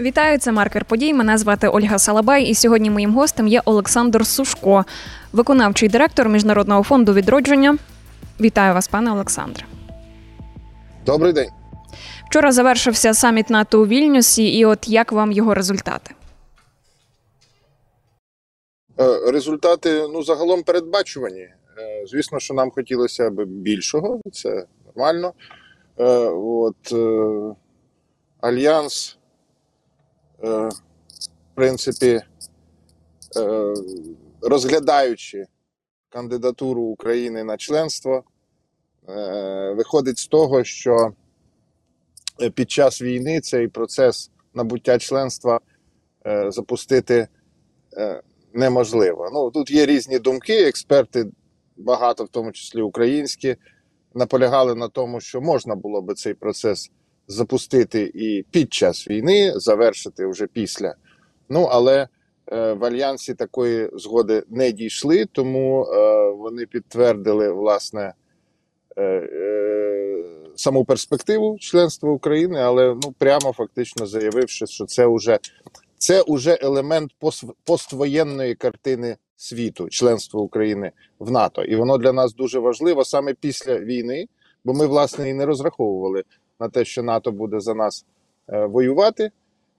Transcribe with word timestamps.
Вітаю, 0.00 0.38
це 0.38 0.52
маркер 0.52 0.84
подій. 0.84 1.14
Мене 1.14 1.38
звати 1.38 1.68
Ольга 1.68 1.98
Салабай, 1.98 2.44
і 2.44 2.54
сьогодні 2.54 2.90
моїм 2.90 3.14
гостем 3.14 3.48
є 3.48 3.62
Олександр 3.64 4.26
Сушко, 4.26 4.84
виконавчий 5.32 5.88
директор 5.88 6.28
Міжнародного 6.28 6.82
фонду 6.82 7.12
відродження. 7.12 7.78
Вітаю 8.40 8.74
вас, 8.74 8.88
пане 8.88 9.12
Олександре. 9.12 9.64
Добрий 11.06 11.32
день. 11.32 11.48
Вчора 12.30 12.52
завершився 12.52 13.14
саміт 13.14 13.50
НАТО 13.50 13.82
у 13.82 13.86
Вільнюсі, 13.86 14.58
і 14.58 14.64
от 14.64 14.88
як 14.88 15.12
вам 15.12 15.32
його 15.32 15.54
результати? 15.54 16.14
Е, 19.00 19.30
Результати 19.32 20.08
ну 20.12 20.22
загалом 20.22 20.62
передбачувані. 20.62 21.40
Е, 21.40 21.54
Звісно, 22.06 22.40
що 22.40 22.54
нам 22.54 22.70
хотілося 22.70 23.30
б 23.30 23.44
більшого, 23.44 24.20
це 24.32 24.66
нормально. 24.86 25.32
Е, 25.98 26.04
От 26.34 26.94
альянс, 28.40 29.18
в 30.38 30.70
принципі, 31.54 32.20
е, 33.36 33.74
розглядаючи 34.42 35.46
кандидатуру 36.08 36.82
України 36.82 37.44
на 37.44 37.56
членство, 37.56 38.24
е, 39.08 39.72
виходить 39.76 40.18
з 40.18 40.26
того, 40.26 40.64
що 40.64 41.12
під 42.54 42.70
час 42.70 43.02
війни 43.02 43.40
цей 43.40 43.68
процес 43.68 44.30
набуття 44.54 44.98
членства 44.98 45.60
е, 46.26 46.50
запустити 46.50 47.28
е, 47.96 48.22
неможливо. 48.52 49.30
Ну 49.32 49.50
тут 49.50 49.70
є 49.70 49.86
різні 49.86 50.18
думки. 50.18 50.52
Експерти, 50.52 51.26
багато, 51.76 52.24
в 52.24 52.28
тому 52.28 52.52
числі 52.52 52.82
українські, 52.82 53.56
наполягали 54.14 54.74
на 54.74 54.88
тому, 54.88 55.20
що 55.20 55.40
можна 55.40 55.74
було 55.74 56.02
би 56.02 56.14
цей 56.14 56.34
процес 56.34 56.90
запустити 57.28 58.12
і 58.14 58.42
під 58.50 58.72
час 58.74 59.08
війни, 59.08 59.52
завершити 59.56 60.26
вже 60.26 60.46
після. 60.46 60.94
Ну 61.48 61.62
але 61.62 62.08
е, 62.52 62.72
в 62.72 62.84
альянсі 62.84 63.34
такої 63.34 63.90
згоди 63.92 64.42
не 64.48 64.72
дійшли, 64.72 65.26
тому 65.32 65.84
е, 65.84 66.30
вони 66.30 66.66
підтвердили 66.66 67.52
власне. 67.52 68.14
е, 68.98 69.28
Саму 70.56 70.84
перспективу 70.84 71.56
членства 71.60 72.10
України, 72.10 72.60
але 72.60 72.96
ну 73.02 73.14
прямо 73.18 73.52
фактично 73.52 74.06
заявивши, 74.06 74.66
що 74.66 74.84
це 74.84 75.06
вже 75.06 75.38
це 75.98 76.22
уже 76.22 76.58
елемент 76.62 77.10
пост, 77.18 77.44
поствоєнної 77.64 78.54
картини 78.54 79.16
світу, 79.36 79.88
членство 79.88 80.40
України 80.40 80.92
в 81.18 81.30
НАТО, 81.30 81.64
і 81.64 81.76
воно 81.76 81.98
для 81.98 82.12
нас 82.12 82.34
дуже 82.34 82.58
важливо 82.58 83.04
саме 83.04 83.34
після 83.34 83.78
війни, 83.78 84.26
бо 84.64 84.74
ми 84.74 84.86
власне 84.86 85.30
і 85.30 85.34
не 85.34 85.46
розраховували 85.46 86.24
на 86.60 86.68
те, 86.68 86.84
що 86.84 87.02
НАТО 87.02 87.32
буде 87.32 87.60
за 87.60 87.74
нас 87.74 88.06
е, 88.48 88.66
воювати. 88.66 89.30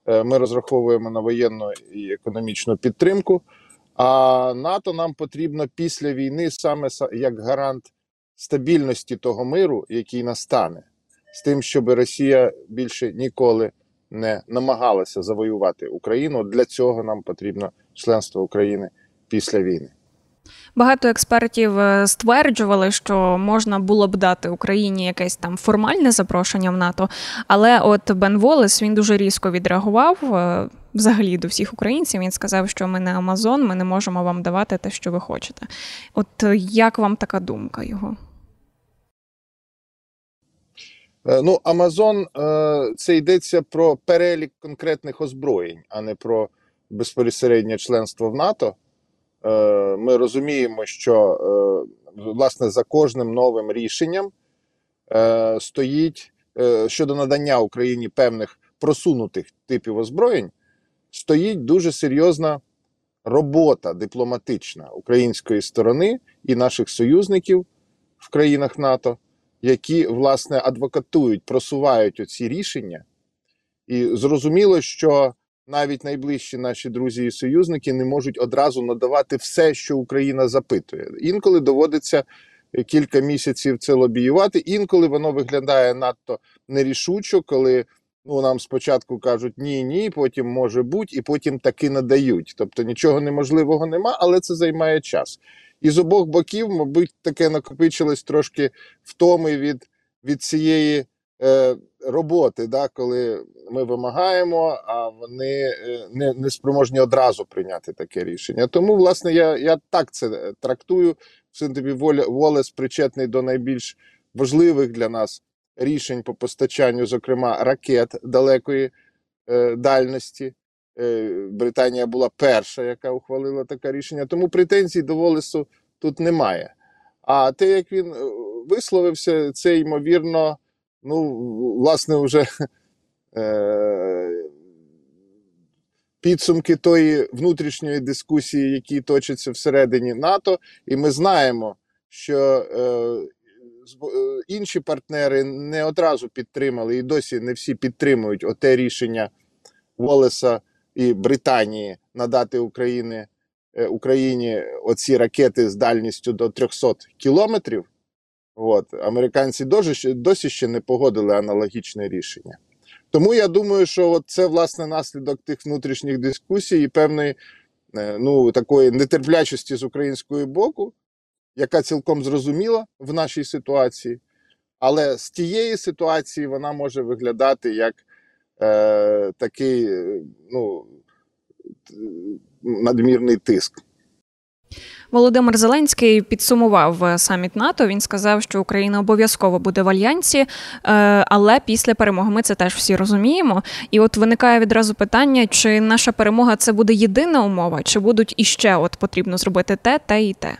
Е, 0.05 0.23
ми 0.23 0.37
розраховуємо 0.37 1.09
на 1.09 1.19
воєнну 1.19 1.71
і 1.93 2.11
економічну 2.11 2.77
підтримку. 2.77 3.41
А 3.95 4.53
НАТО 4.55 4.93
нам 4.93 5.13
потрібно 5.13 5.65
після 5.75 6.13
війни 6.13 6.51
саме 6.51 6.87
як 7.13 7.39
гарант 7.39 7.93
стабільності 8.35 9.15
того 9.15 9.45
миру, 9.45 9.85
який 9.89 10.23
настане, 10.23 10.83
з 11.33 11.41
тим, 11.41 11.61
щоб 11.61 11.89
Росія 11.89 12.51
більше 12.69 13.13
ніколи 13.13 13.71
не 14.11 14.41
намагалася 14.47 15.21
завоювати 15.21 15.87
Україну. 15.87 16.43
Для 16.43 16.65
цього 16.65 17.03
нам 17.03 17.21
потрібно 17.21 17.71
членство 17.93 18.41
України 18.41 18.89
після 19.27 19.59
війни. 19.59 19.89
Багато 20.75 21.07
експертів 21.07 21.79
е, 21.79 22.07
стверджували, 22.07 22.91
що 22.91 23.37
можна 23.37 23.79
було 23.79 24.07
б 24.07 24.15
дати 24.15 24.49
Україні 24.49 25.05
якесь 25.05 25.35
там 25.35 25.57
формальне 25.57 26.11
запрошення 26.11 26.71
в 26.71 26.77
НАТО. 26.77 27.09
Але 27.47 27.79
от 27.79 28.11
Бен 28.11 28.37
Волес 28.37 28.81
він 28.81 28.93
дуже 28.93 29.17
різко 29.17 29.51
відреагував 29.51 30.35
е, 30.35 30.69
взагалі 30.93 31.37
до 31.37 31.47
всіх 31.47 31.73
українців. 31.73 32.21
Він 32.21 32.31
сказав, 32.31 32.69
що 32.69 32.87
ми 32.87 32.99
не 32.99 33.17
Амазон, 33.17 33.67
ми 33.67 33.75
не 33.75 33.83
можемо 33.83 34.23
вам 34.23 34.41
давати 34.41 34.77
те, 34.77 34.89
що 34.89 35.11
ви 35.11 35.19
хочете. 35.19 35.67
От 36.13 36.43
е, 36.43 36.55
як 36.57 36.97
вам 36.97 37.15
така 37.15 37.39
думка 37.39 37.83
його? 37.83 38.17
Ну, 41.25 41.59
Амазон 41.63 42.27
це 42.97 43.15
йдеться 43.15 43.61
про 43.61 43.95
перелік 43.95 44.51
конкретних 44.59 45.21
озброєнь, 45.21 45.79
а 45.89 46.01
не 46.01 46.15
про 46.15 46.49
безпосереднє 46.89 47.77
членство 47.77 48.29
в 48.29 48.35
НАТО. 48.35 48.75
Е, 49.45 49.97
Ми 49.97 50.17
розуміємо, 50.17 50.85
що 50.85 51.33
е, 52.17 52.21
власне 52.21 52.69
за 52.69 52.83
кожним 52.83 53.33
новим 53.33 53.71
рішенням 53.71 54.31
е, 55.11 55.57
стоїть 55.59 56.33
щодо 56.87 57.15
надання 57.15 57.59
Україні 57.59 58.09
певних 58.09 58.59
просунутих 58.79 59.45
типів 59.65 59.97
озброєнь, 59.97 60.51
стоїть 61.11 61.65
дуже 61.65 61.91
серйозна 61.91 62.59
робота 63.23 63.93
дипломатична 63.93 64.89
української 64.89 65.61
сторони 65.61 66.19
і 66.45 66.55
наших 66.55 66.89
союзників 66.89 67.65
в 68.17 68.29
країнах 68.29 68.77
НАТО 68.77 69.17
які 69.61 70.07
власне 70.07 70.61
адвокатують, 70.63 71.43
просувають 71.43 72.19
оці 72.19 72.47
рішення, 72.47 73.03
і 73.87 74.15
зрозуміло, 74.15 74.81
що 74.81 75.33
навіть 75.69 76.03
найближчі 76.03 76.57
наші 76.57 76.89
друзі 76.89 77.25
і 77.25 77.31
союзники 77.31 77.93
не 77.93 78.05
можуть 78.05 78.41
одразу 78.41 78.81
надавати 78.81 79.35
все, 79.35 79.73
що 79.73 79.97
Україна 79.97 80.47
запитує. 80.47 81.11
Інколи 81.21 81.59
доводиться 81.59 82.23
кілька 82.85 83.19
місяців 83.19 83.77
це 83.79 83.93
лобіювати, 83.93 84.59
інколи 84.59 85.07
воно 85.07 85.31
виглядає 85.31 85.93
надто 85.93 86.39
нерішучо, 86.67 87.41
коли 87.41 87.85
ну 88.25 88.41
нам 88.41 88.59
спочатку 88.59 89.19
кажуть 89.19 89.53
ні, 89.57 89.83
ні, 89.83 90.09
потім 90.09 90.47
може 90.47 90.83
бути, 90.83 91.15
і 91.15 91.21
потім 91.21 91.59
таки 91.59 91.89
надають. 91.89 92.53
Тобто 92.57 92.83
нічого 92.83 93.21
неможливого 93.21 93.85
нема, 93.85 94.17
але 94.19 94.39
це 94.39 94.55
займає 94.55 95.01
час. 95.01 95.39
І 95.81 95.89
з 95.89 95.97
обох 95.97 96.27
боків, 96.27 96.69
мабуть, 96.69 97.15
таке 97.21 97.49
накопичилось 97.49 98.23
трошки 98.23 98.69
втоми 99.03 99.57
від, 99.57 99.89
від 100.23 100.41
цієї 100.41 100.99
е, 100.99 101.05
роботи, 102.07 102.67
да, 102.67 102.87
коли 102.87 103.45
ми 103.71 103.83
вимагаємо, 103.83 104.81
а 104.85 105.09
вони 105.09 105.61
е, 105.61 106.07
не, 106.13 106.33
не 106.33 106.49
спроможні 106.49 106.99
одразу 106.99 107.45
прийняти 107.45 107.93
таке 107.93 108.23
рішення. 108.23 108.67
Тому, 108.67 108.95
власне, 108.95 109.33
я, 109.33 109.57
я 109.57 109.77
так 109.89 110.11
це 110.11 110.53
трактую. 110.59 111.15
В 111.51 111.59
принципі, 111.59 111.91
Волес 112.27 112.69
причетний 112.69 113.27
до 113.27 113.41
найбільш 113.41 113.97
важливих 114.33 114.91
для 114.91 115.09
нас 115.09 115.43
рішень 115.75 116.23
по 116.23 116.33
постачанню, 116.33 117.05
зокрема, 117.05 117.63
ракет 117.63 118.15
далекої 118.23 118.91
е, 119.47 119.75
дальності. 119.75 120.53
Е, 120.99 121.29
Британія 121.51 122.05
була 122.05 122.29
перша, 122.35 122.83
яка 122.83 123.11
ухвалила 123.11 123.63
таке 123.63 123.91
рішення. 123.91 124.25
Тому 124.25 124.49
претензій 124.49 125.01
до 125.01 125.15
Волесу 125.15 125.67
тут 125.99 126.19
немає. 126.19 126.73
А 127.21 127.51
те, 127.51 127.67
як 127.67 127.91
він 127.91 128.13
е, 128.13 128.17
висловився, 128.69 129.51
це 129.51 129.77
ймовірно, 129.77 130.57
ну, 131.03 131.33
власне, 131.79 132.15
вже 132.15 132.45
е, 133.37 134.43
підсумки 136.21 136.75
тої 136.75 137.29
внутрішньої 137.33 137.99
дискусії, 137.99 138.71
які 138.71 139.01
точаться 139.01 139.51
всередині 139.51 140.13
НАТО, 140.13 140.59
і 140.85 140.95
ми 140.95 141.11
знаємо, 141.11 141.75
що 142.09 142.37
е, 142.37 143.27
інші 144.47 144.79
партнери 144.79 145.43
не 145.43 145.83
одразу 145.83 146.29
підтримали, 146.29 146.97
і 146.97 147.03
досі 147.03 147.39
не 147.39 147.53
всі 147.53 147.75
підтримують 147.75 148.43
оте 148.43 148.75
рішення 148.75 149.29
Волеса 149.97 150.61
і 150.95 151.13
Британії 151.13 151.97
надати 152.13 152.59
Україні, 152.59 153.25
Україні 153.89 154.63
оці 154.83 155.17
ракети 155.17 155.69
з 155.69 155.75
дальністю 155.75 156.33
до 156.33 156.49
300 156.49 156.93
кілометрів. 157.17 157.85
От 158.61 158.93
американці 158.93 159.65
досі, 159.65 160.13
досі 160.13 160.49
ще 160.49 160.67
не 160.67 160.81
погодили 160.81 161.35
аналогічне 161.35 162.07
рішення. 162.07 162.57
Тому 163.09 163.33
я 163.33 163.47
думаю, 163.47 163.85
що 163.85 164.11
от 164.11 164.23
це 164.25 164.47
власне 164.47 164.87
наслідок 164.87 165.41
тих 165.41 165.65
внутрішніх 165.65 166.17
дискусій 166.17 166.81
і 166.81 166.87
певної 166.87 167.35
ну, 167.93 168.51
такої 168.51 168.91
нетерплячості 168.91 169.75
з 169.75 169.83
українського 169.83 170.45
боку, 170.45 170.93
яка 171.55 171.81
цілком 171.81 172.23
зрозуміла 172.23 172.85
в 172.99 173.13
нашій 173.13 173.43
ситуації. 173.43 174.19
Але 174.79 175.17
з 175.17 175.31
тієї 175.31 175.77
ситуації 175.77 176.47
вона 176.47 176.71
може 176.71 177.01
виглядати 177.01 177.73
як 177.73 177.95
е, 178.61 179.31
такий 179.37 179.89
ну, 180.51 180.85
надмірний 182.61 183.37
тиск. 183.37 183.83
Володимир 185.11 185.57
Зеленський 185.57 186.21
підсумував 186.21 187.19
саміт 187.19 187.55
НАТО. 187.55 187.87
Він 187.87 188.01
сказав, 188.01 188.43
що 188.43 188.61
Україна 188.61 188.99
обов'язково 188.99 189.59
буде 189.59 189.81
в 189.81 189.89
альянсі, 189.89 190.37
е, 190.39 190.47
але 191.27 191.59
після 191.59 191.95
перемоги 191.95 192.29
ми 192.29 192.41
це 192.41 192.55
теж 192.55 192.75
всі 192.75 192.95
розуміємо. 192.95 193.63
І 193.91 193.99
от 193.99 194.17
виникає 194.17 194.59
відразу 194.59 194.93
питання: 194.93 195.47
чи 195.47 195.81
наша 195.81 196.11
перемога 196.11 196.55
це 196.55 196.71
буде 196.71 196.93
єдина 196.93 197.43
умова, 197.45 197.83
чи 197.83 197.99
будуть 197.99 198.33
іще 198.37 198.75
от 198.75 198.95
потрібно 198.95 199.37
зробити 199.37 199.75
те, 199.75 199.99
те 200.05 200.23
і 200.23 200.33
те. 200.33 200.57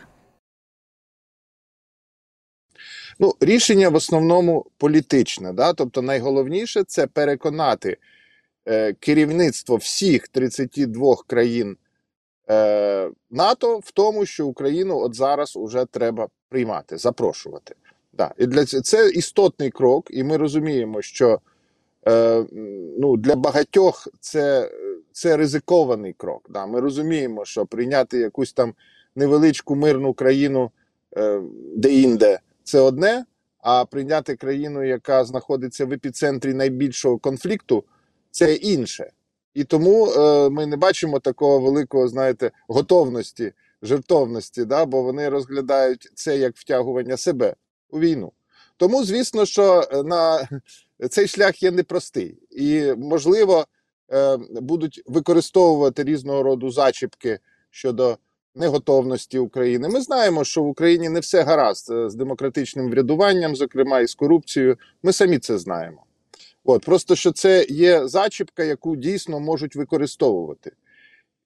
Ну, 3.18 3.34
рішення 3.40 3.88
в 3.88 3.94
основному 3.94 4.66
політичне. 4.78 5.52
Да? 5.52 5.72
Тобто, 5.72 6.02
найголовніше 6.02 6.82
це 6.86 7.06
переконати 7.06 7.96
е, 8.66 8.92
керівництво 8.92 9.76
всіх 9.76 10.28
32 10.28 11.16
країн 11.26 11.76
е, 12.50 13.10
НАТО 13.30 13.78
в 13.78 13.90
тому, 13.90 14.26
що 14.26 14.46
Україну 14.46 14.98
от 14.98 15.14
зараз 15.14 15.56
уже 15.56 15.84
треба 15.84 16.28
приймати, 16.48 16.98
запрошувати. 16.98 17.74
Да. 18.12 18.34
І 18.38 18.46
для 18.46 18.64
це 18.64 19.10
істотний 19.10 19.70
крок, 19.70 20.06
і 20.10 20.24
ми 20.24 20.36
розуміємо, 20.36 21.02
що 21.02 21.40
е, 22.08 22.44
ну, 22.98 23.16
для 23.16 23.36
багатьох 23.36 24.08
це, 24.20 24.70
це 25.12 25.36
ризикований 25.36 26.12
крок. 26.12 26.46
Да. 26.50 26.66
Ми 26.66 26.80
розуміємо, 26.80 27.44
що 27.44 27.66
прийняти 27.66 28.18
якусь 28.18 28.52
там 28.52 28.74
невеличку 29.16 29.76
мирну 29.76 30.14
країну 30.14 30.70
е, 31.16 31.42
де-інде 31.76 32.40
це 32.64 32.80
одне, 32.80 33.24
а 33.58 33.84
прийняти 33.84 34.36
країну, 34.36 34.84
яка 34.84 35.24
знаходиться 35.24 35.86
в 35.86 35.92
епіцентрі 35.92 36.54
найбільшого 36.54 37.18
конфлікту, 37.18 37.84
це 38.30 38.54
інше. 38.54 39.10
І 39.54 39.64
тому 39.64 40.06
е, 40.06 40.50
ми 40.50 40.66
не 40.66 40.76
бачимо 40.76 41.20
такого 41.20 41.60
великого, 41.60 42.08
знаєте, 42.08 42.50
готовності, 42.68 43.52
жертовності, 43.82 44.64
да, 44.64 44.86
бо 44.86 45.02
вони 45.02 45.28
розглядають 45.28 46.10
це 46.14 46.38
як 46.38 46.56
втягування 46.56 47.16
себе 47.16 47.54
у 47.90 48.00
війну. 48.00 48.32
Тому, 48.76 49.04
звісно, 49.04 49.46
що 49.46 49.84
е, 49.92 50.02
на 50.02 50.48
цей 51.10 51.28
шлях 51.28 51.62
є 51.62 51.70
непростий, 51.70 52.38
і 52.50 52.94
можливо 52.98 53.66
е, 54.12 54.36
будуть 54.50 55.02
використовувати 55.06 56.04
різного 56.04 56.42
роду 56.42 56.70
зачіпки 56.70 57.38
щодо 57.70 58.18
неготовності 58.54 59.38
України. 59.38 59.88
Ми 59.88 60.00
знаємо, 60.00 60.44
що 60.44 60.62
в 60.62 60.68
Україні 60.68 61.08
не 61.08 61.20
все 61.20 61.42
гаразд 61.42 61.90
е, 61.90 62.10
з 62.10 62.14
демократичним 62.14 62.90
врядуванням, 62.90 63.56
зокрема 63.56 64.00
і 64.00 64.06
з 64.06 64.14
корупцією. 64.14 64.76
Ми 65.02 65.12
самі 65.12 65.38
це 65.38 65.58
знаємо. 65.58 66.04
От 66.64 66.84
просто 66.84 67.16
що 67.16 67.32
це 67.32 67.66
є 67.68 68.08
зачіпка, 68.08 68.64
яку 68.64 68.96
дійсно 68.96 69.40
можуть 69.40 69.76
використовувати. 69.76 70.72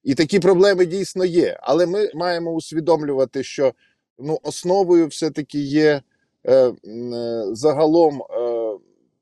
І 0.05 0.14
такі 0.14 0.38
проблеми 0.38 0.87
дійсно 0.87 1.25
є. 1.25 1.58
Але 1.62 1.87
ми 1.87 2.11
маємо 2.14 2.50
усвідомлювати, 2.50 3.43
що 3.43 3.72
ну, 4.19 4.38
основою 4.43 5.06
все-таки 5.06 5.58
є 5.58 6.02
е, 6.44 6.55
е, 6.55 6.75
загалом 7.52 8.22
е, 8.22 8.25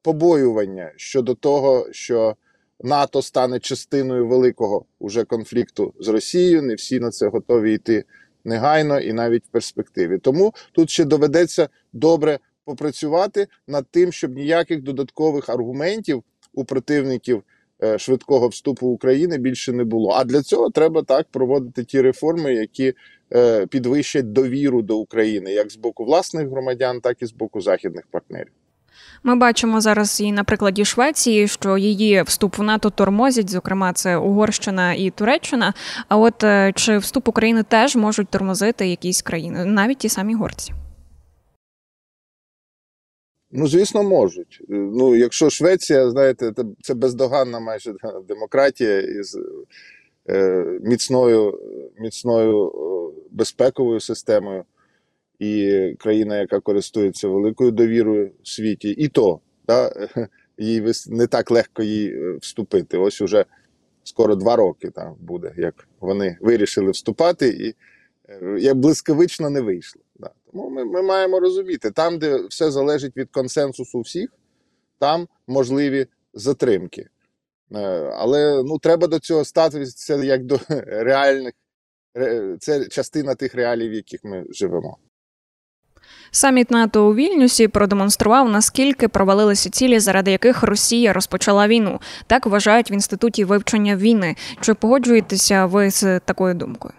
побоювання 0.03 0.93
щодо 0.97 1.35
того, 1.35 1.87
що 1.91 2.37
НАТО 2.81 3.23
стане 3.23 3.61
частиною 3.61 4.29
великого 4.29 4.85
уже 4.99 5.25
конфлікту 5.25 5.95
з 6.01 6.09
Росією. 6.09 6.63
Не 6.63 6.75
всі 6.75 7.01
на 7.01 7.11
це 7.11 7.29
готові 7.29 7.75
йти 7.75 8.05
негайно 8.45 9.01
і 9.01 9.13
навіть 9.13 9.45
в 9.45 9.49
перспективі. 9.49 10.19
Тому 10.19 10.55
тут 10.73 10.91
ще 10.91 11.05
доведеться 11.05 11.69
добре 11.93 12.39
попрацювати 12.73 13.47
над 13.69 13.87
тим, 13.91 14.13
щоб 14.13 14.35
ніяких 14.35 14.83
додаткових 14.83 15.49
аргументів 15.49 16.23
у 16.55 16.65
противників 16.65 17.43
е, 17.83 17.99
швидкого 17.99 18.49
вступу 18.49 18.87
України 18.87 19.39
більше 19.39 19.73
не 19.73 19.85
було. 19.85 20.11
А 20.11 20.25
для 20.25 20.43
цього 20.43 20.71
треба 20.71 21.03
так 21.03 21.27
проводити 21.31 21.85
ті 21.85 22.01
реформи, 22.01 22.55
які 22.55 22.95
е, 23.33 23.67
підвищать 23.67 24.33
довіру 24.33 24.83
до 24.83 24.97
України, 24.99 25.53
як 25.53 25.71
з 25.71 25.77
боку 25.77 26.05
власних 26.05 26.49
громадян, 26.49 27.01
так 27.01 27.23
і 27.23 27.27
з 27.27 27.33
боку 27.33 27.61
західних 27.61 28.05
партнерів. 28.11 28.53
Ми 29.23 29.37
бачимо 29.37 29.81
зараз 29.81 30.21
і 30.21 30.33
на 30.33 30.45
прикладі 30.45 30.85
Швеції, 30.85 31.49
що 31.49 31.79
її 31.79 32.23
вступ 32.23 32.59
в 32.59 32.63
НАТО 32.63 32.91
тормозять, 32.91 33.51
зокрема, 33.51 33.93
це 33.93 34.17
Угорщина 34.17 34.95
і 34.95 35.11
Туреччина. 35.11 35.75
А 36.09 36.17
от 36.17 36.45
е, 36.45 36.73
чи 36.75 36.99
вступ 36.99 37.29
України 37.29 37.63
теж 37.63 37.97
можуть 37.97 38.29
тормозити 38.29 38.89
якісь 38.89 39.23
країни, 39.23 39.65
навіть 39.65 39.99
ті 39.99 40.09
самі 40.09 40.35
горці? 40.35 40.73
Ну, 43.53 43.67
звісно, 43.67 44.03
можуть. 44.03 44.59
Е, 44.61 44.65
Ну, 44.69 45.17
якщо 45.17 45.51
Швеція, 45.51 46.11
знаєте, 46.11 46.53
це- 46.83 46.95
бездоганна 46.95 47.61
майже 47.61 47.95
демократія 48.29 49.01
із 49.01 49.39
е, 50.31 50.65
міцною, 50.83 51.59
міцною 51.99 52.73
безпековою 53.31 54.01
системою, 54.01 54.65
і 55.39 55.95
країна, 55.99 56.41
яка 56.41 56.61
користується 56.61 57.29
великою 57.29 57.71
довірою 57.71 58.31
в 58.43 58.49
світі, 58.49 58.89
і 58.91 59.09
то 59.09 59.41
да, 59.67 60.09
їй 60.59 60.93
не 61.09 61.27
так 61.27 61.51
легко 61.51 61.83
їй 61.83 62.09
е, 62.15 62.37
вступити. 62.41 62.99
Ось 62.99 63.21
уже 63.21 63.45
скоро 64.05 64.35
два 64.35 64.57
роки 64.57 64.91
там 64.91 65.15
буде, 65.21 65.53
як 65.57 65.89
вони 66.01 66.37
вирішили 66.41 66.91
вступати, 66.91 67.49
і 67.49 67.75
як 68.59 68.77
блискавично 68.77 69.51
не 69.51 69.61
вийшло. 69.61 70.03
Тому 70.53 70.71
ми, 70.71 70.85
ми 70.85 71.03
маємо 71.03 71.41
розуміти, 71.41 71.91
там, 71.91 72.19
де 72.19 72.47
все 72.47 72.71
залежить 72.71 73.17
від 73.17 73.31
консенсусу 73.31 74.01
всіх, 74.01 74.31
там 74.99 75.29
можливі 75.47 76.07
затримки. 76.35 77.09
Е, 77.75 78.13
Але 78.15 78.63
ну, 78.63 78.79
треба 78.79 79.07
до 79.07 79.19
цього 79.19 79.45
ставитися 79.45 80.17
як 80.17 80.45
до 80.45 80.61
реальних. 80.87 81.53
Це 82.61 82.87
частина 82.89 83.35
тих 83.35 83.55
реалій, 83.55 83.89
в 83.89 83.93
яких 83.93 84.25
ми 84.25 84.45
живемо. 84.51 84.99
Саміт 86.31 86.71
НАТО 86.71 87.09
у 87.09 87.15
Вільнюсі 87.15 87.69
продемонстрував, 87.69 88.49
наскільки 88.49 89.09
провалилися 89.09 89.71
цілі, 89.71 89.99
заради 89.99 90.31
яких 90.31 90.63
Росія 90.63 91.13
розпочала 91.13 91.69
війну. 91.69 92.01
Так 92.27 92.47
вважають 92.47 92.91
в 92.91 92.93
інституті 92.93 93.45
вивчення 93.45 93.97
війни. 93.97 94.37
Чи 94.61 94.75
погоджуєтеся 94.75 95.67
ви 95.67 95.91
з 95.91 96.21
такою 96.21 96.55
думкою? 96.55 96.95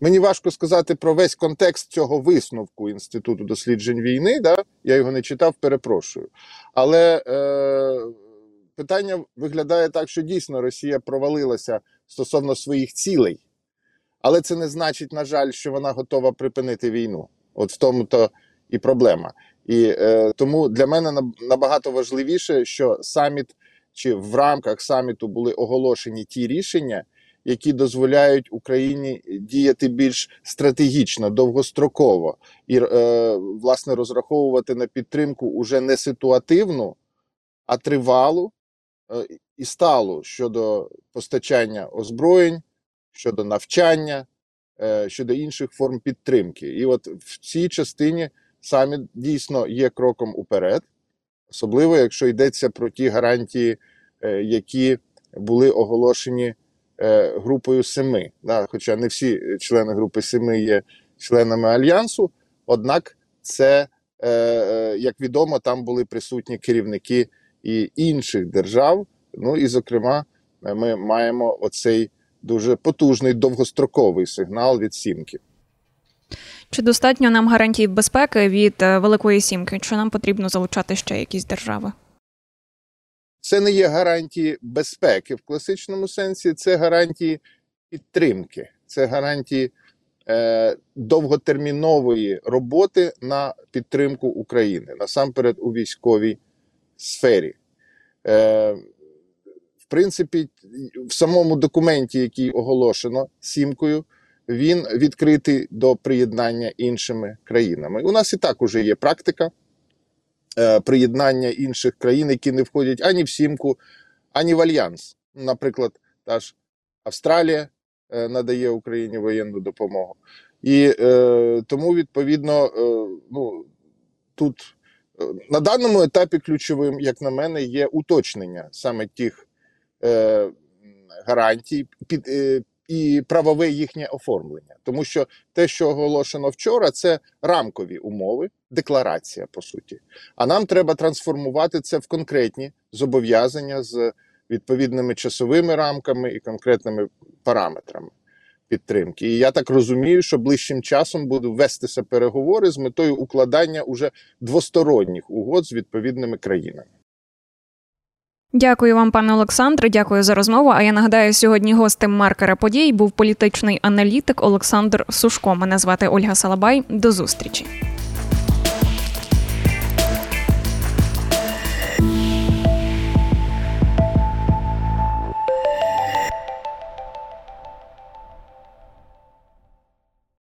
Мені 0.00 0.18
важко 0.18 0.50
сказати 0.50 0.94
про 0.94 1.14
весь 1.14 1.34
контекст 1.34 1.92
цього 1.92 2.20
висновку 2.20 2.90
Інституту 2.90 3.44
досліджень 3.44 4.00
війни. 4.00 4.40
Да? 4.40 4.56
Я 4.84 4.94
його 4.94 5.12
не 5.12 5.22
читав, 5.22 5.54
перепрошую. 5.60 6.28
Але 6.74 7.22
е, 7.26 8.12
питання 8.76 9.24
виглядає 9.36 9.88
так, 9.88 10.08
що 10.08 10.22
дійсно 10.22 10.60
Росія 10.60 11.00
провалилася 11.00 11.80
стосовно 12.06 12.54
своїх 12.54 12.92
цілей. 12.92 13.38
Але 14.22 14.40
це 14.40 14.56
не 14.56 14.68
значить, 14.68 15.12
на 15.12 15.24
жаль, 15.24 15.50
що 15.50 15.72
вона 15.72 15.92
готова 15.92 16.32
припинити 16.32 16.90
війну. 16.90 17.28
От 17.54 17.72
в 17.72 17.76
тому 17.76 18.04
то 18.04 18.30
і 18.70 18.78
проблема. 18.78 19.32
І 19.66 19.94
е, 19.98 20.32
тому 20.36 20.68
для 20.68 20.86
мене 20.86 21.22
набагато 21.48 21.90
важливіше, 21.90 22.64
що 22.64 22.98
саміт 23.00 23.56
чи 23.92 24.14
в 24.14 24.34
рамках 24.34 24.80
саміту 24.80 25.28
були 25.28 25.52
оголошені 25.52 26.24
ті 26.24 26.46
рішення, 26.46 27.04
які 27.50 27.72
дозволяють 27.72 28.48
Україні 28.50 29.22
діяти 29.40 29.88
більш 29.88 30.30
стратегічно, 30.42 31.30
довгостроково 31.30 32.36
і 32.66 32.78
е, 32.78 33.36
власне 33.36 33.94
розраховувати 33.94 34.74
на 34.74 34.86
підтримку 34.86 35.48
уже 35.48 35.80
не 35.80 35.96
ситуативну, 35.96 36.96
а 37.66 37.76
тривалу 37.76 38.52
е, 39.12 39.26
і 39.56 39.64
сталу 39.64 40.22
щодо 40.22 40.90
постачання 41.12 41.86
озброєнь, 41.86 42.62
щодо 43.12 43.44
навчання, 43.44 44.26
е, 44.80 45.08
щодо 45.08 45.32
інших 45.32 45.70
форм 45.70 46.00
підтримки. 46.00 46.68
І 46.68 46.84
от 46.84 47.06
в 47.06 47.38
цій 47.38 47.68
частині 47.68 48.30
саміт 48.60 49.00
дійсно 49.14 49.66
є 49.66 49.90
кроком 49.90 50.34
уперед, 50.36 50.82
особливо 51.50 51.96
якщо 51.96 52.26
йдеться 52.26 52.70
про 52.70 52.90
ті 52.90 53.08
гарантії, 53.08 53.76
е, 54.20 54.42
які 54.42 54.98
були 55.34 55.70
оголошені 55.70 56.54
групою 57.44 57.82
семи. 57.82 58.30
Да, 58.42 58.66
хоча 58.70 58.96
не 58.96 59.06
всі 59.06 59.40
члени 59.60 59.94
групи 59.94 60.22
семи 60.22 60.60
є 60.60 60.82
членами 61.18 61.68
альянсу, 61.68 62.30
однак 62.66 63.16
це, 63.42 63.88
е, 64.18 64.30
е, 64.30 64.98
як 64.98 65.20
відомо, 65.20 65.58
там 65.58 65.84
були 65.84 66.04
присутні 66.04 66.58
керівники 66.58 67.28
і 67.62 67.92
інших 67.96 68.46
держав. 68.46 69.06
Ну 69.34 69.56
і, 69.56 69.66
зокрема, 69.66 70.24
е, 70.66 70.74
ми 70.74 70.96
маємо 70.96 71.58
оцей 71.60 72.10
дуже 72.42 72.76
потужний 72.76 73.34
довгостроковий 73.34 74.26
сигнал 74.26 74.78
від 74.78 74.94
сімки. 74.94 75.38
Чи 76.70 76.82
достатньо 76.82 77.30
нам 77.30 77.48
гарантій 77.48 77.86
безпеки 77.86 78.48
від 78.48 78.74
е, 78.82 78.98
Великої 78.98 79.40
Сімки? 79.40 79.78
Чи 79.78 79.96
нам 79.96 80.10
потрібно 80.10 80.48
залучати 80.48 80.96
ще 80.96 81.18
якісь 81.18 81.44
держави? 81.44 81.92
Це 83.40 83.60
не 83.60 83.70
є 83.70 83.88
гарантії 83.88 84.58
безпеки 84.62 85.34
в 85.34 85.40
класичному 85.40 86.08
сенсі, 86.08 86.54
це 86.54 86.76
гарантії 86.76 87.40
підтримки, 87.88 88.68
це 88.86 89.06
гарантії 89.06 89.72
е, 90.28 90.76
довготермінової 90.96 92.40
роботи 92.44 93.12
на 93.20 93.54
підтримку 93.70 94.28
України, 94.28 94.94
насамперед 94.98 95.56
у 95.58 95.72
військовій 95.72 96.38
сфері. 96.96 97.54
Е, 98.26 98.72
в 99.78 99.84
принципі, 99.88 100.48
в 101.06 101.12
самому 101.12 101.56
документі, 101.56 102.18
який 102.18 102.50
оголошено 102.50 103.28
сімкою, 103.40 104.04
він 104.48 104.82
відкритий 104.82 105.68
до 105.70 105.96
приєднання 105.96 106.72
іншими 106.76 107.36
країнами. 107.44 108.02
У 108.02 108.12
нас 108.12 108.32
і 108.32 108.36
так 108.36 108.62
уже 108.62 108.82
є 108.82 108.94
практика 108.94 109.50
приєднання 110.84 111.48
інших 111.48 111.94
країн, 111.98 112.30
які 112.30 112.52
не 112.52 112.62
входять 112.62 113.00
ані 113.02 113.22
в 113.22 113.28
сімку, 113.28 113.78
ані 114.32 114.54
в 114.54 114.60
альянс. 114.60 115.16
Наприклад, 115.34 115.92
та 116.24 116.40
ж 116.40 116.54
Австралія 117.04 117.68
е, 118.10 118.28
надає 118.28 118.70
Україні 118.70 119.18
воєнну 119.18 119.60
допомогу. 119.60 120.14
І 120.62 120.94
е, 121.00 121.62
тому, 121.66 121.94
відповідно, 121.94 122.66
е, 122.66 123.18
ну, 123.30 123.64
тут 124.34 124.74
е, 125.20 125.24
на 125.50 125.60
даному 125.60 126.02
етапі 126.02 126.38
ключовим, 126.38 127.00
як 127.00 127.20
на 127.20 127.30
мене, 127.30 127.62
є 127.62 127.86
уточнення 127.86 128.68
саме 128.72 129.06
тих 129.06 129.48
е, 130.04 130.50
гарантій 131.26 131.86
під, 132.06 132.28
е, 132.28 132.62
і 132.90 133.22
правове 133.28 133.68
їхнє 133.68 134.06
оформлення. 134.06 134.76
Тому 134.82 135.04
що 135.04 135.26
те, 135.52 135.68
що 135.68 135.88
оголошено 135.88 136.48
вчора, 136.48 136.90
це 136.90 137.18
рамкові 137.42 137.98
умови, 137.98 138.50
декларація 138.70 139.46
по 139.50 139.62
суті. 139.62 140.00
А 140.36 140.46
нам 140.46 140.66
треба 140.66 140.94
трансформувати 140.94 141.80
це 141.80 141.98
в 141.98 142.06
конкретні 142.06 142.72
зобов'язання 142.92 143.82
з 143.82 144.12
відповідними 144.50 145.14
часовими 145.14 145.76
рамками 145.76 146.30
і 146.30 146.40
конкретними 146.40 147.08
параметрами 147.42 148.08
підтримки. 148.68 149.28
І 149.28 149.38
я 149.38 149.50
так 149.50 149.70
розумію, 149.70 150.22
що 150.22 150.38
ближчим 150.38 150.82
часом 150.82 151.26
будуть 151.26 151.56
вестися 151.58 152.02
переговори 152.02 152.70
з 152.70 152.78
метою 152.78 153.16
укладання 153.16 153.82
уже 153.82 154.10
двосторонніх 154.40 155.30
угод 155.30 155.66
з 155.66 155.72
відповідними 155.72 156.36
країнами. 156.36 156.99
Дякую 158.52 158.94
вам, 158.94 159.10
пане 159.10 159.32
Олександре. 159.32 159.88
Дякую 159.88 160.22
за 160.22 160.34
розмову. 160.34 160.68
А 160.68 160.82
я 160.82 160.92
нагадаю, 160.92 161.32
сьогодні 161.32 161.74
гостем 161.74 162.16
маркера 162.16 162.56
подій 162.56 162.92
був 162.92 163.10
політичний 163.10 163.78
аналітик 163.82 164.42
Олександр 164.42 165.04
Сушко. 165.08 165.54
Мене 165.54 165.78
звати 165.78 166.08
Ольга 166.08 166.34
Салабай. 166.34 166.82
До 166.88 167.12
зустрічі. 167.12 167.66